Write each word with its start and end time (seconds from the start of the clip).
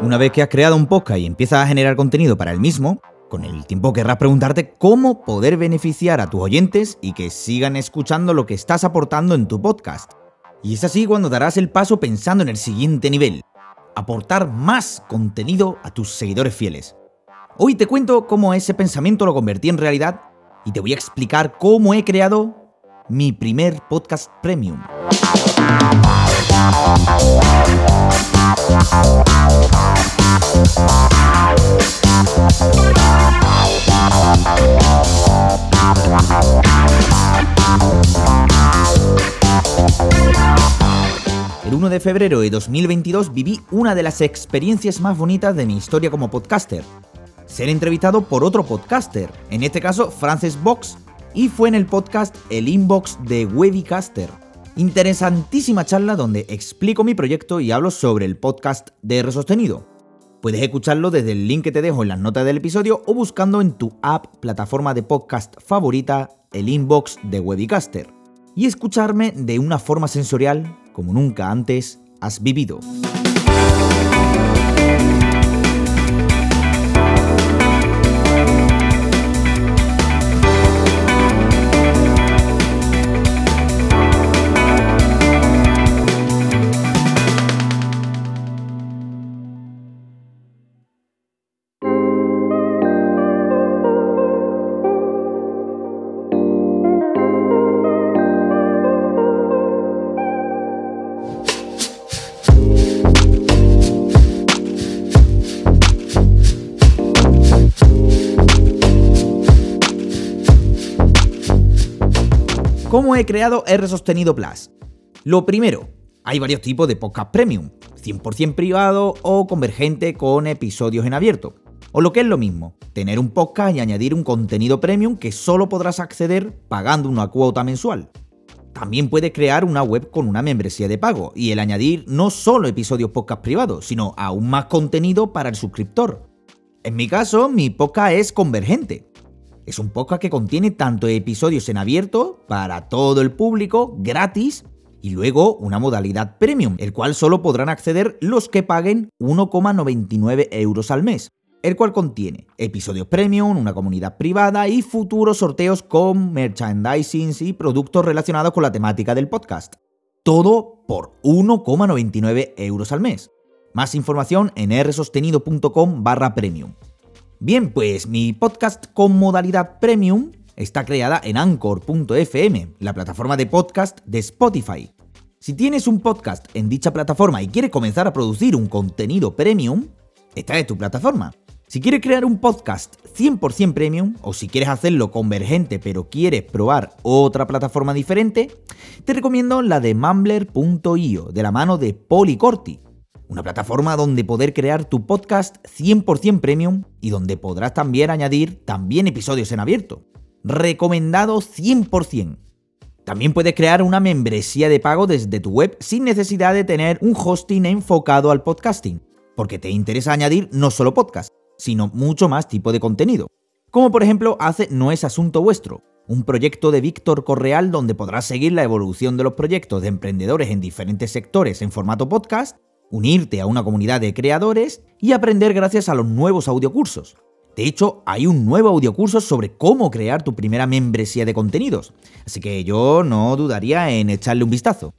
Una 0.00 0.16
vez 0.16 0.32
que 0.32 0.40
has 0.40 0.48
creado 0.48 0.74
un 0.74 0.86
podcast 0.86 1.18
y 1.18 1.26
empiezas 1.26 1.62
a 1.62 1.66
generar 1.66 1.96
contenido 1.96 2.38
para 2.38 2.50
el 2.50 2.60
mismo, 2.60 3.02
con 3.28 3.44
el 3.44 3.66
tiempo 3.66 3.92
querrás 3.92 4.16
preguntarte 4.16 4.72
cómo 4.78 5.22
poder 5.22 5.58
beneficiar 5.58 6.22
a 6.22 6.30
tus 6.30 6.40
oyentes 6.40 6.96
y 7.02 7.12
que 7.12 7.28
sigan 7.28 7.76
escuchando 7.76 8.32
lo 8.32 8.46
que 8.46 8.54
estás 8.54 8.84
aportando 8.84 9.34
en 9.34 9.46
tu 9.46 9.60
podcast. 9.60 10.12
Y 10.62 10.72
es 10.72 10.84
así 10.84 11.04
cuando 11.04 11.28
darás 11.28 11.58
el 11.58 11.68
paso 11.68 12.00
pensando 12.00 12.42
en 12.42 12.48
el 12.48 12.56
siguiente 12.56 13.10
nivel, 13.10 13.42
aportar 13.96 14.50
más 14.50 15.02
contenido 15.10 15.76
a 15.82 15.90
tus 15.90 16.08
seguidores 16.08 16.54
fieles. 16.54 16.96
Hoy 17.58 17.74
te 17.74 17.86
cuento 17.86 18.26
cómo 18.26 18.54
ese 18.54 18.72
pensamiento 18.72 19.26
lo 19.26 19.34
convertí 19.34 19.68
en 19.68 19.76
realidad 19.76 20.22
y 20.64 20.72
te 20.72 20.80
voy 20.80 20.92
a 20.92 20.96
explicar 20.96 21.58
cómo 21.58 21.92
he 21.92 22.02
creado 22.02 22.59
mi 23.10 23.32
primer 23.32 23.80
podcast 23.88 24.30
premium. 24.40 24.80
El 41.66 41.74
1 41.74 41.88
de 41.88 42.00
febrero 42.00 42.40
de 42.40 42.50
2022 42.50 43.32
viví 43.34 43.60
una 43.72 43.96
de 43.96 44.04
las 44.04 44.20
experiencias 44.20 45.00
más 45.00 45.18
bonitas 45.18 45.56
de 45.56 45.66
mi 45.66 45.76
historia 45.76 46.10
como 46.10 46.30
podcaster. 46.30 46.84
Ser 47.46 47.68
entrevistado 47.68 48.22
por 48.22 48.44
otro 48.44 48.64
podcaster, 48.64 49.28
en 49.50 49.64
este 49.64 49.80
caso 49.80 50.12
Frances 50.12 50.62
Box, 50.62 50.96
y 51.34 51.48
fue 51.48 51.68
en 51.68 51.74
el 51.74 51.86
podcast 51.86 52.36
El 52.50 52.68
Inbox 52.68 53.18
de 53.24 53.46
Webicaster. 53.46 54.28
Interesantísima 54.76 55.84
charla 55.84 56.16
donde 56.16 56.46
explico 56.48 57.04
mi 57.04 57.14
proyecto 57.14 57.60
y 57.60 57.70
hablo 57.72 57.90
sobre 57.90 58.24
el 58.24 58.36
podcast 58.36 58.90
de 59.02 59.18
R 59.18 59.32
sostenido. 59.32 59.86
Puedes 60.40 60.62
escucharlo 60.62 61.10
desde 61.10 61.32
el 61.32 61.48
link 61.48 61.64
que 61.64 61.72
te 61.72 61.82
dejo 61.82 62.02
en 62.02 62.08
las 62.08 62.18
notas 62.18 62.46
del 62.46 62.56
episodio 62.56 63.02
o 63.06 63.12
buscando 63.12 63.60
en 63.60 63.72
tu 63.72 63.92
app, 64.02 64.36
plataforma 64.40 64.94
de 64.94 65.02
podcast 65.02 65.54
favorita, 65.60 66.30
el 66.52 66.68
inbox 66.68 67.18
de 67.24 67.40
Webicaster. 67.40 68.08
Y 68.56 68.66
escucharme 68.66 69.32
de 69.32 69.58
una 69.58 69.78
forma 69.78 70.08
sensorial 70.08 70.78
como 70.92 71.12
nunca 71.12 71.50
antes 71.50 72.00
has 72.20 72.42
vivido. 72.42 72.80
¿Cómo 112.90 113.14
he 113.14 113.24
creado 113.24 113.62
R 113.68 113.86
Sostenido 113.86 114.34
Plus? 114.34 114.72
Lo 115.22 115.46
primero, 115.46 115.90
hay 116.24 116.40
varios 116.40 116.60
tipos 116.60 116.88
de 116.88 116.96
podcast 116.96 117.30
premium, 117.30 117.70
100% 117.94 118.56
privado 118.56 119.14
o 119.22 119.46
convergente 119.46 120.14
con 120.14 120.48
episodios 120.48 121.06
en 121.06 121.14
abierto. 121.14 121.54
O 121.92 122.00
lo 122.00 122.12
que 122.12 122.18
es 122.18 122.26
lo 122.26 122.36
mismo, 122.36 122.74
tener 122.92 123.20
un 123.20 123.30
podcast 123.30 123.76
y 123.76 123.78
añadir 123.78 124.12
un 124.12 124.24
contenido 124.24 124.80
premium 124.80 125.16
que 125.18 125.30
solo 125.30 125.68
podrás 125.68 126.00
acceder 126.00 126.58
pagando 126.66 127.08
una 127.08 127.28
cuota 127.28 127.62
mensual. 127.62 128.10
También 128.72 129.08
puedes 129.08 129.30
crear 129.30 129.64
una 129.64 129.84
web 129.84 130.10
con 130.10 130.26
una 130.26 130.42
membresía 130.42 130.88
de 130.88 130.98
pago 130.98 131.30
y 131.36 131.52
el 131.52 131.60
añadir 131.60 132.04
no 132.08 132.28
solo 132.28 132.66
episodios 132.66 133.12
podcast 133.12 133.40
privados, 133.40 133.86
sino 133.86 134.14
aún 134.16 134.50
más 134.50 134.64
contenido 134.64 135.32
para 135.32 135.48
el 135.48 135.54
suscriptor. 135.54 136.28
En 136.82 136.96
mi 136.96 137.06
caso, 137.06 137.48
mi 137.48 137.70
podcast 137.70 138.14
es 138.14 138.32
convergente, 138.32 139.08
es 139.70 139.78
un 139.78 139.90
podcast 139.90 140.20
que 140.20 140.30
contiene 140.30 140.70
tanto 140.70 141.08
episodios 141.08 141.68
en 141.68 141.76
abierto 141.76 142.44
para 142.46 142.88
todo 142.88 143.20
el 143.20 143.32
público, 143.32 143.96
gratis, 143.98 144.64
y 145.02 145.10
luego 145.10 145.56
una 145.56 145.78
modalidad 145.78 146.38
premium, 146.38 146.76
el 146.78 146.92
cual 146.92 147.14
solo 147.14 147.42
podrán 147.42 147.68
acceder 147.68 148.18
los 148.20 148.48
que 148.48 148.62
paguen 148.62 149.10
1,99 149.18 150.48
euros 150.50 150.90
al 150.90 151.02
mes, 151.02 151.30
el 151.62 151.76
cual 151.76 151.92
contiene 151.92 152.46
episodios 152.58 153.06
premium, 153.06 153.56
una 153.56 153.74
comunidad 153.74 154.16
privada 154.16 154.68
y 154.68 154.82
futuros 154.82 155.38
sorteos 155.38 155.82
con 155.82 156.32
merchandising 156.32 157.32
y 157.40 157.52
productos 157.52 158.04
relacionados 158.04 158.52
con 158.52 158.62
la 158.62 158.72
temática 158.72 159.14
del 159.14 159.28
podcast. 159.28 159.74
Todo 160.22 160.84
por 160.86 161.12
1,99 161.22 162.54
euros 162.56 162.92
al 162.92 163.00
mes. 163.00 163.30
Más 163.72 163.94
información 163.94 164.52
en 164.56 164.70
rsostenido.com 164.84 166.02
barra 166.02 166.34
premium. 166.34 166.74
Bien, 167.42 167.72
pues 167.72 168.06
mi 168.06 168.34
podcast 168.34 168.84
con 168.92 169.18
modalidad 169.18 169.78
premium 169.80 170.30
está 170.56 170.84
creada 170.84 171.18
en 171.24 171.38
anchor.fm, 171.38 172.74
la 172.80 172.92
plataforma 172.92 173.38
de 173.38 173.46
podcast 173.46 173.98
de 174.04 174.18
Spotify. 174.18 174.92
Si 175.38 175.54
tienes 175.54 175.86
un 175.86 176.00
podcast 176.00 176.44
en 176.52 176.68
dicha 176.68 176.92
plataforma 176.92 177.40
y 177.40 177.48
quieres 177.48 177.70
comenzar 177.70 178.06
a 178.06 178.12
producir 178.12 178.54
un 178.54 178.66
contenido 178.66 179.36
premium, 179.36 179.88
esta 180.34 180.58
es 180.58 180.66
tu 180.66 180.76
plataforma. 180.76 181.32
Si 181.66 181.80
quieres 181.80 182.02
crear 182.02 182.26
un 182.26 182.36
podcast 182.36 182.96
100% 183.16 183.72
premium 183.72 184.16
o 184.20 184.34
si 184.34 184.46
quieres 184.46 184.68
hacerlo 184.68 185.10
convergente 185.10 185.78
pero 185.78 186.10
quieres 186.10 186.42
probar 186.42 186.94
otra 187.02 187.46
plataforma 187.46 187.94
diferente, 187.94 188.50
te 189.06 189.14
recomiendo 189.14 189.62
la 189.62 189.80
de 189.80 189.94
mumbler.io 189.94 191.30
de 191.32 191.42
la 191.42 191.52
mano 191.52 191.78
de 191.78 191.94
Policorti 191.94 192.80
una 193.30 193.44
plataforma 193.44 193.96
donde 193.96 194.24
poder 194.24 194.52
crear 194.52 194.84
tu 194.84 195.06
podcast 195.06 195.56
100% 195.78 196.40
premium 196.40 196.82
y 197.00 197.10
donde 197.10 197.36
podrás 197.36 197.72
también 197.74 198.10
añadir 198.10 198.64
también 198.64 199.06
episodios 199.06 199.52
en 199.52 199.60
abierto. 199.60 200.02
Recomendado 200.42 201.40
100%. 201.40 202.38
También 203.04 203.32
puedes 203.32 203.54
crear 203.54 203.82
una 203.82 204.00
membresía 204.00 204.68
de 204.68 204.80
pago 204.80 205.06
desde 205.06 205.38
tu 205.38 205.50
web 205.50 205.76
sin 205.78 206.02
necesidad 206.04 206.54
de 206.54 206.64
tener 206.64 206.98
un 207.02 207.14
hosting 207.16 207.66
enfocado 207.66 208.32
al 208.32 208.42
podcasting, 208.42 209.00
porque 209.36 209.60
te 209.60 209.70
interesa 209.70 210.12
añadir 210.12 210.48
no 210.52 210.72
solo 210.72 210.92
podcast, 210.92 211.30
sino 211.56 211.86
mucho 211.94 212.28
más 212.28 212.48
tipo 212.48 212.72
de 212.72 212.80
contenido. 212.80 213.28
Como 213.70 213.92
por 213.92 214.02
ejemplo 214.02 214.36
hace 214.40 214.66
No 214.72 214.90
es 214.90 215.04
Asunto 215.04 215.40
Vuestro, 215.40 215.84
un 216.08 216.24
proyecto 216.24 216.72
de 216.72 216.80
Víctor 216.80 217.22
Correal 217.22 217.70
donde 217.70 217.94
podrás 217.94 218.24
seguir 218.24 218.52
la 218.52 218.64
evolución 218.64 219.16
de 219.16 219.22
los 219.22 219.34
proyectos 219.34 219.82
de 219.82 219.88
emprendedores 219.88 220.50
en 220.50 220.60
diferentes 220.60 221.12
sectores 221.12 221.62
en 221.62 221.70
formato 221.70 222.08
podcast 222.08 222.56
unirte 222.90 223.40
a 223.40 223.46
una 223.46 223.62
comunidad 223.62 224.00
de 224.00 224.14
creadores 224.14 224.82
y 224.98 225.12
aprender 225.12 225.54
gracias 225.54 225.88
a 225.88 225.94
los 225.94 226.06
nuevos 226.06 226.48
audiocursos. 226.48 227.16
De 227.56 227.64
hecho, 227.64 228.02
hay 228.06 228.26
un 228.26 228.46
nuevo 228.46 228.68
audiocurso 228.68 229.20
sobre 229.20 229.56
cómo 229.56 229.90
crear 229.90 230.22
tu 230.22 230.34
primera 230.34 230.66
membresía 230.66 231.24
de 231.24 231.34
contenidos, 231.34 231.92
así 232.24 232.40
que 232.40 232.64
yo 232.64 233.02
no 233.04 233.36
dudaría 233.36 233.90
en 233.90 234.10
echarle 234.10 234.44
un 234.44 234.50
vistazo. 234.50 234.94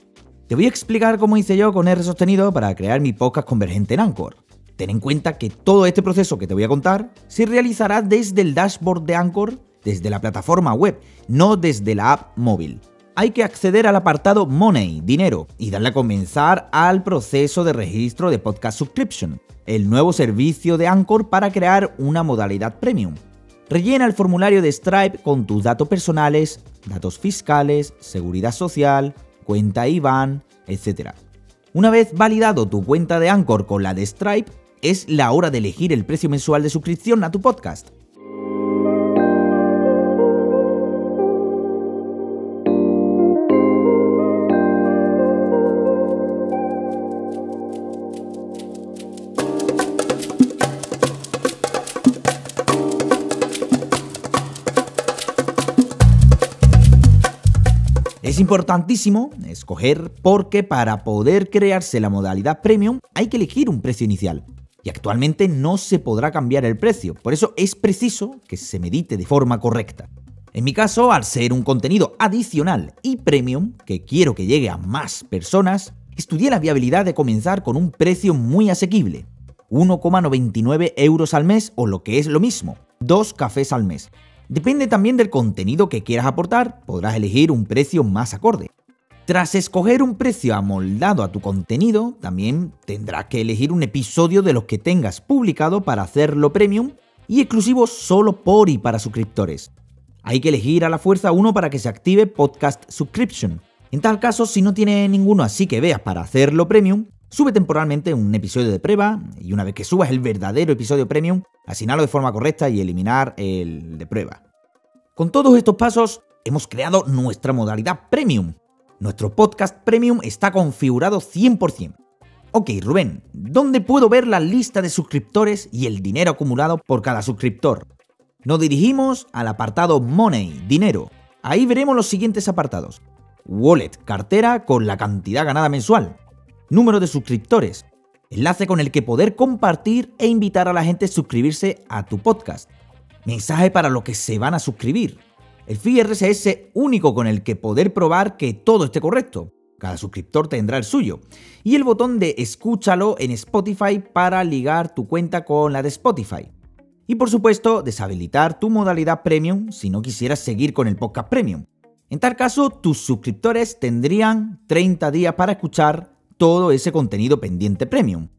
Te 0.48 0.56
voy 0.56 0.66
a 0.66 0.70
explicar 0.70 1.18
cómo 1.18 1.38
hice 1.38 1.56
yo 1.56 1.72
con 1.72 1.88
R 1.88 2.04
sostenido 2.04 2.52
para 2.52 2.76
crear 2.76 3.00
mi 3.00 3.14
podcast 3.14 3.48
convergente 3.48 3.94
en 3.94 4.02
Anchor. 4.02 4.36
Ten 4.76 4.90
en 4.90 5.00
cuenta 5.00 5.38
que 5.38 5.50
todo 5.50 5.86
este 5.86 6.02
proceso 6.02 6.38
que 6.38 6.48
te 6.48 6.54
voy 6.54 6.64
a 6.64 6.68
contar 6.68 7.14
se 7.28 7.46
realizará 7.46 8.02
desde 8.02 8.42
el 8.42 8.54
dashboard 8.54 9.04
de 9.04 9.16
Anchor, 9.16 9.60
desde 9.84 10.10
la 10.10 10.20
plataforma 10.20 10.74
web, 10.74 11.00
no 11.28 11.56
desde 11.56 11.96
la 11.96 12.14
app 12.14 12.38
móvil 12.38 12.82
hay 13.22 13.30
que 13.30 13.44
acceder 13.44 13.86
al 13.86 13.96
apartado 13.96 14.48
Money, 14.48 15.00
dinero, 15.04 15.48
y 15.60 15.70
darle 15.70 15.90
a 15.90 15.94
comenzar 15.94 16.70
al 16.72 17.04
proceso 17.04 17.64
de 17.64 17.72
registro 17.72 18.32
de 18.32 18.40
Podcast 18.40 18.80
Subscription, 18.80 19.40
el 19.68 19.88
nuevo 19.88 20.12
servicio 20.12 20.76
de 20.80 20.88
Anchor 20.88 21.30
para 21.30 21.52
crear 21.52 21.94
una 22.00 22.24
modalidad 22.24 22.80
premium. 22.80 23.14
Rellena 23.70 24.08
el 24.08 24.14
formulario 24.14 24.64
de 24.64 24.72
Stripe 24.72 25.20
con 25.20 25.46
tus 25.46 25.62
datos 25.62 25.88
personales, 25.88 26.62
datos 26.88 27.20
fiscales, 27.20 27.94
seguridad 28.00 28.54
social, 28.54 29.14
cuenta 29.44 29.88
IBAN, 29.88 30.44
etc. 30.66 31.12
Una 31.76 31.92
vez 31.92 32.14
validado 32.16 32.68
tu 32.68 32.84
cuenta 32.84 33.20
de 33.20 33.30
Anchor 33.30 33.68
con 33.68 33.84
la 33.84 33.94
de 33.94 34.04
Stripe, 34.04 34.52
es 34.82 35.08
la 35.08 35.32
hora 35.32 35.52
de 35.52 35.60
elegir 35.60 35.94
el 35.94 36.06
precio 36.06 36.28
mensual 36.28 36.64
de 36.64 36.72
suscripción 36.72 37.24
a 37.24 37.30
tu 37.30 37.40
podcast. 37.40 37.90
Importantísimo 58.42 59.30
escoger 59.48 60.12
porque 60.22 60.64
para 60.64 61.04
poder 61.04 61.50
crearse 61.50 62.00
la 62.00 62.10
modalidad 62.10 62.62
premium 62.62 63.00
hay 63.14 63.28
que 63.28 63.38
elegir 63.38 63.70
un 63.70 63.82
precio 63.82 64.04
inicial. 64.04 64.44
Y 64.84 64.90
actualmente 64.90 65.48
no 65.48 65.78
se 65.78 66.00
podrá 66.00 66.32
cambiar 66.32 66.66
el 66.66 66.78
precio, 66.78 67.14
por 67.14 67.34
eso 67.34 67.54
es 67.56 67.76
preciso 67.76 68.42
que 68.48 68.58
se 68.58 68.80
medite 68.80 69.16
de 69.16 69.28
forma 69.28 69.60
correcta. 69.60 70.10
En 70.54 70.64
mi 70.64 70.74
caso, 70.74 71.12
al 71.12 71.24
ser 71.24 71.54
un 71.54 71.62
contenido 71.62 72.16
adicional 72.18 72.96
y 73.04 73.18
premium, 73.18 73.74
que 73.86 74.04
quiero 74.04 74.34
que 74.34 74.48
llegue 74.48 74.70
a 74.70 74.78
más 74.78 75.24
personas, 75.24 75.94
estudié 76.18 76.50
la 76.50 76.60
viabilidad 76.60 77.06
de 77.06 77.14
comenzar 77.14 77.62
con 77.62 77.78
un 77.78 77.92
precio 77.92 78.34
muy 78.34 78.72
asequible, 78.72 79.28
1,99 79.70 80.94
euros 80.98 81.36
al 81.36 81.44
mes 81.44 81.74
o 81.76 81.86
lo 81.86 82.02
que 82.02 82.18
es 82.18 82.26
lo 82.26 82.40
mismo, 82.40 82.76
dos 83.00 83.34
cafés 83.34 83.72
al 83.72 83.84
mes. 83.84 84.10
Depende 84.52 84.88
también 84.88 85.16
del 85.16 85.30
contenido 85.30 85.88
que 85.88 86.04
quieras 86.04 86.26
aportar, 86.26 86.82
podrás 86.86 87.16
elegir 87.16 87.54
un 87.54 87.64
precio 87.64 88.04
más 88.04 88.34
acorde. 88.34 88.70
Tras 89.24 89.56
escoger 89.56 90.04
un 90.04 90.16
precio 90.16 90.54
amoldado 90.56 91.24
a 91.24 91.32
tu 91.32 91.40
contenido, 91.40 92.18
también 92.20 92.74
tendrás 92.86 93.28
que 93.28 93.40
elegir 93.40 93.72
un 93.72 93.82
episodio 93.82 94.42
de 94.42 94.52
los 94.52 94.66
que 94.66 94.78
tengas 94.78 95.22
publicado 95.22 95.84
para 95.84 96.02
hacerlo 96.02 96.52
premium 96.52 96.92
y 97.30 97.40
exclusivo 97.40 97.88
solo 97.88 98.44
por 98.44 98.70
y 98.70 98.78
para 98.78 99.00
suscriptores. 99.00 99.72
Hay 100.22 100.42
que 100.42 100.50
elegir 100.50 100.84
a 100.84 100.90
la 100.90 101.00
fuerza 101.00 101.32
uno 101.32 101.54
para 101.54 101.70
que 101.70 101.80
se 101.80 101.88
active 101.88 102.28
Podcast 102.28 102.84
Subscription. 102.90 103.62
En 103.90 104.02
tal 104.02 104.20
caso, 104.20 104.46
si 104.46 104.62
no 104.62 104.74
tiene 104.74 105.08
ninguno 105.08 105.44
así 105.44 105.66
que 105.66 105.80
veas 105.80 106.02
para 106.02 106.20
hacerlo 106.20 106.68
premium, 106.68 107.06
sube 107.32 107.54
temporalmente 107.54 108.14
un 108.14 108.36
episodio 108.36 108.70
de 108.70 108.80
prueba 108.80 109.22
y 109.40 109.54
una 109.54 109.64
vez 109.64 109.74
que 109.74 109.86
subas 109.86 110.10
el 110.10 110.20
verdadero 110.20 110.74
episodio 110.74 111.08
premium, 111.08 111.44
asignarlo 111.66 112.04
de 112.04 112.10
forma 112.10 112.32
correcta 112.32 112.70
y 112.70 112.82
eliminar 112.82 113.34
el 113.38 113.98
de 113.98 114.06
prueba. 114.06 114.44
Con 115.16 115.32
todos 115.32 115.58
estos 115.58 115.76
pasos, 115.76 116.22
hemos 116.44 116.68
creado 116.68 117.06
nuestra 117.08 117.54
modalidad 117.54 118.10
premium. 118.10 118.54
Nuestro 119.00 119.34
podcast 119.34 119.78
premium 119.84 120.20
está 120.24 120.52
configurado 120.52 121.22
100%. 121.22 121.96
Ok, 122.52 122.70
Rubén, 122.82 123.24
¿dónde 123.32 123.80
puedo 123.80 124.10
ver 124.10 124.28
la 124.28 124.42
lista 124.42 124.82
de 124.82 124.90
suscriptores 124.90 125.70
y 125.72 125.86
el 125.86 126.02
dinero 126.02 126.32
acumulado 126.32 126.80
por 126.86 127.02
cada 127.02 127.22
suscriptor? 127.22 127.88
Nos 128.44 128.60
dirigimos 128.60 129.28
al 129.32 129.48
apartado 129.48 130.02
Money, 130.02 130.66
dinero. 130.68 131.10
Ahí 131.44 131.66
veremos 131.66 131.96
los 131.96 132.08
siguientes 132.08 132.50
apartados. 132.50 133.02
Wallet, 133.46 133.92
cartera 134.04 134.66
con 134.66 134.86
la 134.86 134.98
cantidad 134.98 135.46
ganada 135.46 135.70
mensual 135.70 136.18
número 136.72 137.02
de 137.02 137.08
suscriptores, 137.08 137.86
enlace 138.30 138.66
con 138.66 138.80
el 138.80 138.92
que 138.92 139.02
poder 139.02 139.36
compartir 139.36 140.14
e 140.18 140.28
invitar 140.28 140.70
a 140.70 140.74
la 140.74 140.86
gente 140.86 141.06
a 141.06 141.10
suscribirse 141.10 141.84
a 141.90 142.06
tu 142.06 142.18
podcast, 142.18 142.70
mensaje 143.26 143.70
para 143.70 143.90
los 143.90 144.04
que 144.04 144.16
se 144.16 144.40
van 144.40 144.54
a 144.54 144.60
suscribir, 144.60 145.20
el 145.68 145.76
feed 145.78 146.06
RSS 146.06 146.70
único 146.74 147.14
con 147.14 147.28
el 147.28 147.44
que 147.44 147.58
poder 147.58 147.94
probar 147.94 148.38
que 148.38 148.54
todo 148.54 148.86
esté 148.86 149.02
correcto. 149.02 149.52
Cada 149.78 149.98
suscriptor 149.98 150.48
tendrá 150.48 150.78
el 150.78 150.84
suyo. 150.84 151.20
Y 151.64 151.76
el 151.76 151.84
botón 151.84 152.20
de 152.20 152.36
escúchalo 152.38 153.16
en 153.20 153.32
Spotify 153.32 154.00
para 154.00 154.44
ligar 154.44 154.94
tu 154.94 155.08
cuenta 155.08 155.44
con 155.44 155.74
la 155.74 155.82
de 155.82 155.90
Spotify. 155.90 156.52
Y 157.08 157.16
por 157.16 157.30
supuesto, 157.30 157.82
deshabilitar 157.82 158.60
tu 158.60 158.70
modalidad 158.70 159.24
premium 159.24 159.72
si 159.72 159.90
no 159.90 160.02
quisieras 160.02 160.40
seguir 160.40 160.74
con 160.74 160.88
el 160.88 160.96
podcast 160.96 161.30
premium. 161.30 161.66
En 162.10 162.20
tal 162.20 162.36
caso, 162.36 162.70
tus 162.70 163.00
suscriptores 163.00 163.80
tendrían 163.80 164.62
30 164.68 165.12
días 165.12 165.34
para 165.36 165.54
escuchar 165.54 166.11
todo 166.42 166.72
ese 166.72 166.92
contenido 166.92 167.40
pendiente 167.40 167.86
premium. 167.86 168.30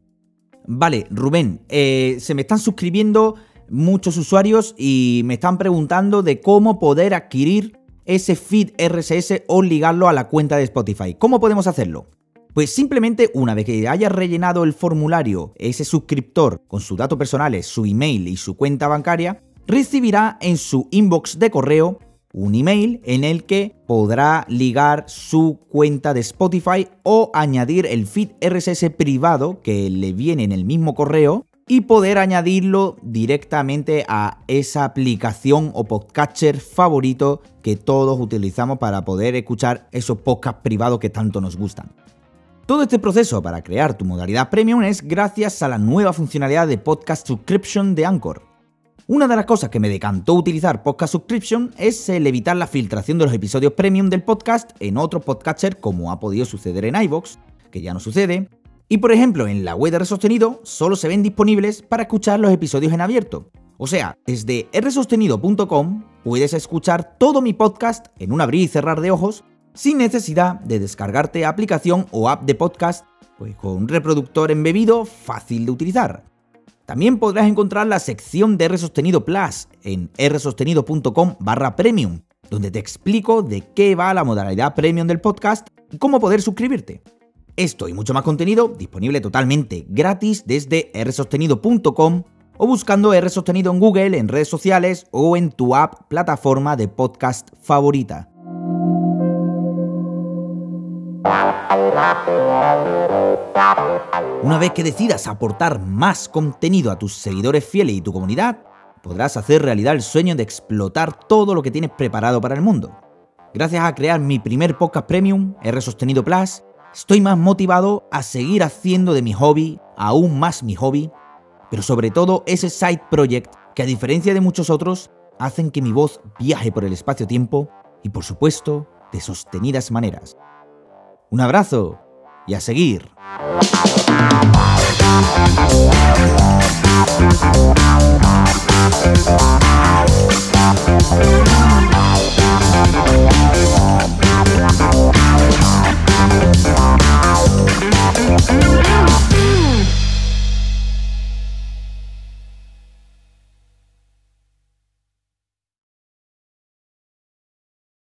Vale, 0.67 1.07
Rubén, 1.09 1.61
eh, 1.69 2.17
se 2.19 2.35
me 2.35 2.41
están 2.41 2.59
suscribiendo 2.59 3.35
muchos 3.69 4.17
usuarios 4.17 4.75
y 4.77 5.21
me 5.23 5.35
están 5.35 5.57
preguntando 5.57 6.21
de 6.21 6.41
cómo 6.41 6.79
poder 6.79 7.13
adquirir 7.13 7.79
ese 8.03 8.35
feed 8.35 8.71
RSS 8.77 9.43
o 9.47 9.61
ligarlo 9.61 10.09
a 10.09 10.13
la 10.13 10.27
cuenta 10.27 10.57
de 10.57 10.63
Spotify. 10.63 11.15
¿Cómo 11.17 11.39
podemos 11.39 11.65
hacerlo? 11.65 12.07
Pues 12.53 12.75
simplemente 12.75 13.31
una 13.33 13.55
vez 13.55 13.63
que 13.63 13.87
haya 13.87 14.09
rellenado 14.09 14.65
el 14.65 14.73
formulario 14.73 15.53
ese 15.55 15.85
suscriptor 15.85 16.61
con 16.67 16.81
sus 16.81 16.97
datos 16.97 17.17
personales, 17.17 17.67
su 17.67 17.85
email 17.85 18.27
y 18.27 18.35
su 18.35 18.57
cuenta 18.57 18.89
bancaria, 18.89 19.41
recibirá 19.65 20.37
en 20.41 20.57
su 20.57 20.89
inbox 20.91 21.39
de 21.39 21.49
correo 21.49 21.99
un 22.33 22.55
email 22.55 22.99
en 23.05 23.23
el 23.23 23.45
que 23.45 23.75
podrá 23.87 24.45
ligar 24.49 25.05
su 25.07 25.59
cuenta 25.69 26.13
de 26.13 26.19
Spotify 26.21 26.87
o 27.03 27.31
añadir 27.33 27.85
el 27.85 28.07
feed 28.07 28.31
RSS 28.41 28.89
privado 28.89 29.61
que 29.61 29.89
le 29.89 30.11
viene 30.13 30.43
en 30.43 30.51
el 30.51 30.65
mismo 30.65 30.95
correo 30.95 31.45
y 31.67 31.81
poder 31.81 32.17
añadirlo 32.17 32.97
directamente 33.01 34.03
a 34.09 34.39
esa 34.47 34.83
aplicación 34.83 35.71
o 35.73 35.85
podcatcher 35.85 36.59
favorito 36.59 37.41
que 37.61 37.77
todos 37.77 38.19
utilizamos 38.19 38.79
para 38.79 39.05
poder 39.05 39.35
escuchar 39.35 39.87
esos 39.91 40.17
podcasts 40.17 40.61
privados 40.61 40.99
que 40.99 41.09
tanto 41.09 41.39
nos 41.39 41.55
gustan. 41.55 41.91
Todo 42.65 42.83
este 42.83 42.99
proceso 42.99 43.41
para 43.41 43.61
crear 43.61 43.97
tu 43.97 44.05
modalidad 44.05 44.49
premium 44.49 44.83
es 44.83 45.01
gracias 45.01 45.61
a 45.61 45.67
la 45.67 45.77
nueva 45.77 46.13
funcionalidad 46.13 46.67
de 46.67 46.77
Podcast 46.77 47.27
Subscription 47.27 47.93
de 47.93 48.05
Anchor. 48.05 48.52
Una 49.05 49.27
de 49.27 49.35
las 49.35 49.45
cosas 49.45 49.69
que 49.69 49.81
me 49.81 49.89
decantó 49.89 50.33
utilizar 50.33 50.81
Podcast 50.81 51.11
Subscription 51.11 51.73
es 51.77 52.07
el 52.07 52.25
evitar 52.25 52.55
la 52.55 52.67
filtración 52.67 53.17
de 53.17 53.25
los 53.25 53.33
episodios 53.33 53.73
premium 53.73 54.09
del 54.09 54.23
podcast 54.23 54.71
en 54.79 54.95
otros 54.95 55.25
podcatchers 55.25 55.75
como 55.75 56.09
ha 56.09 56.21
podido 56.21 56.45
suceder 56.45 56.85
en 56.85 56.95
iVoox, 56.95 57.35
que 57.69 57.81
ya 57.81 57.93
no 57.93 57.99
sucede, 57.99 58.47
y 58.87 58.99
por 58.99 59.11
ejemplo 59.11 59.49
en 59.49 59.65
la 59.65 59.75
web 59.75 59.91
de 59.91 59.99
Resostenido 59.99 60.61
solo 60.63 60.95
se 60.95 61.09
ven 61.09 61.21
disponibles 61.21 61.81
para 61.81 62.03
escuchar 62.03 62.39
los 62.39 62.53
episodios 62.53 62.93
en 62.93 63.01
abierto. 63.01 63.51
O 63.77 63.87
sea, 63.87 64.17
desde 64.25 64.69
rsostenido.com 64.71 66.05
puedes 66.23 66.53
escuchar 66.53 67.17
todo 67.17 67.41
mi 67.41 67.51
podcast 67.51 68.05
en 68.19 68.31
un 68.31 68.39
abrir 68.39 68.61
y 68.61 68.67
cerrar 68.69 69.01
de 69.01 69.11
ojos 69.11 69.43
sin 69.73 69.97
necesidad 69.97 70.61
de 70.61 70.79
descargarte 70.79 71.45
aplicación 71.45 72.05
o 72.11 72.29
app 72.29 72.43
de 72.43 72.55
podcast, 72.55 73.05
pues 73.37 73.53
con 73.57 73.73
un 73.73 73.87
reproductor 73.89 74.49
embebido 74.49 75.03
fácil 75.03 75.65
de 75.65 75.71
utilizar. 75.73 76.32
También 76.85 77.17
podrás 77.17 77.47
encontrar 77.47 77.87
la 77.87 77.99
sección 77.99 78.57
de 78.57 78.65
R 78.65 78.77
Sostenido 78.77 79.23
Plus 79.23 79.69
en 79.83 80.09
rsostenido.com 80.17 81.35
barra 81.39 81.75
premium, 81.75 82.21
donde 82.49 82.71
te 82.71 82.79
explico 82.79 83.41
de 83.41 83.61
qué 83.61 83.95
va 83.95 84.13
la 84.13 84.23
modalidad 84.23 84.75
premium 84.75 85.07
del 85.07 85.21
podcast 85.21 85.67
y 85.91 85.97
cómo 85.97 86.19
poder 86.19 86.41
suscribirte. 86.41 87.01
Esto 87.55 87.87
y 87.87 87.93
mucho 87.93 88.13
más 88.13 88.23
contenido 88.23 88.67
disponible 88.67 89.21
totalmente 89.21 89.85
gratis 89.87 90.43
desde 90.45 90.91
rsostenido.com 90.93 92.23
o 92.57 92.67
buscando 92.67 93.13
R 93.13 93.29
Sostenido 93.29 93.71
en 93.71 93.79
Google, 93.79 94.17
en 94.17 94.27
redes 94.27 94.49
sociales 94.49 95.05
o 95.11 95.37
en 95.37 95.51
tu 95.51 95.75
app 95.75 96.07
plataforma 96.09 96.75
de 96.75 96.87
podcast 96.87 97.49
favorita. 97.61 98.32
Una 104.43 104.57
vez 104.57 104.71
que 104.71 104.83
decidas 104.83 105.27
aportar 105.27 105.79
más 105.79 106.27
contenido 106.27 106.91
a 106.91 106.99
tus 106.99 107.13
seguidores 107.13 107.65
fieles 107.65 107.95
y 107.95 108.01
tu 108.01 108.11
comunidad, 108.11 108.59
podrás 109.01 109.37
hacer 109.37 109.61
realidad 109.61 109.93
el 109.93 110.01
sueño 110.01 110.35
de 110.35 110.43
explotar 110.43 111.27
todo 111.27 111.55
lo 111.55 111.61
que 111.61 111.71
tienes 111.71 111.91
preparado 111.91 112.41
para 112.41 112.55
el 112.55 112.61
mundo. 112.61 112.93
Gracias 113.53 113.85
a 113.85 113.95
crear 113.95 114.19
mi 114.19 114.39
primer 114.39 114.77
podcast 114.77 115.05
premium, 115.05 115.55
R 115.61 115.79
Sostenido 115.79 116.23
Plus, 116.23 116.63
estoy 116.93 117.21
más 117.21 117.37
motivado 117.37 118.07
a 118.11 118.21
seguir 118.21 118.63
haciendo 118.63 119.13
de 119.13 119.21
mi 119.21 119.31
hobby 119.31 119.79
aún 119.95 120.39
más 120.39 120.61
mi 120.63 120.75
hobby, 120.75 121.09
pero 121.69 121.83
sobre 121.83 122.11
todo 122.11 122.43
ese 122.45 122.69
side 122.69 123.01
project 123.09 123.53
que 123.75 123.83
a 123.83 123.85
diferencia 123.85 124.33
de 124.33 124.41
muchos 124.41 124.69
otros, 124.69 125.09
hacen 125.39 125.71
que 125.71 125.81
mi 125.81 125.91
voz 125.91 126.19
viaje 126.37 126.71
por 126.71 126.83
el 126.83 126.93
espacio-tiempo 126.93 127.69
y 128.03 128.09
por 128.09 128.23
supuesto 128.23 128.87
de 129.11 129.21
sostenidas 129.21 129.89
maneras. 129.91 130.37
Un 131.33 131.41
abrazo 131.41 131.97
y 132.45 132.53
a 132.53 132.59
seguir. 132.59 133.09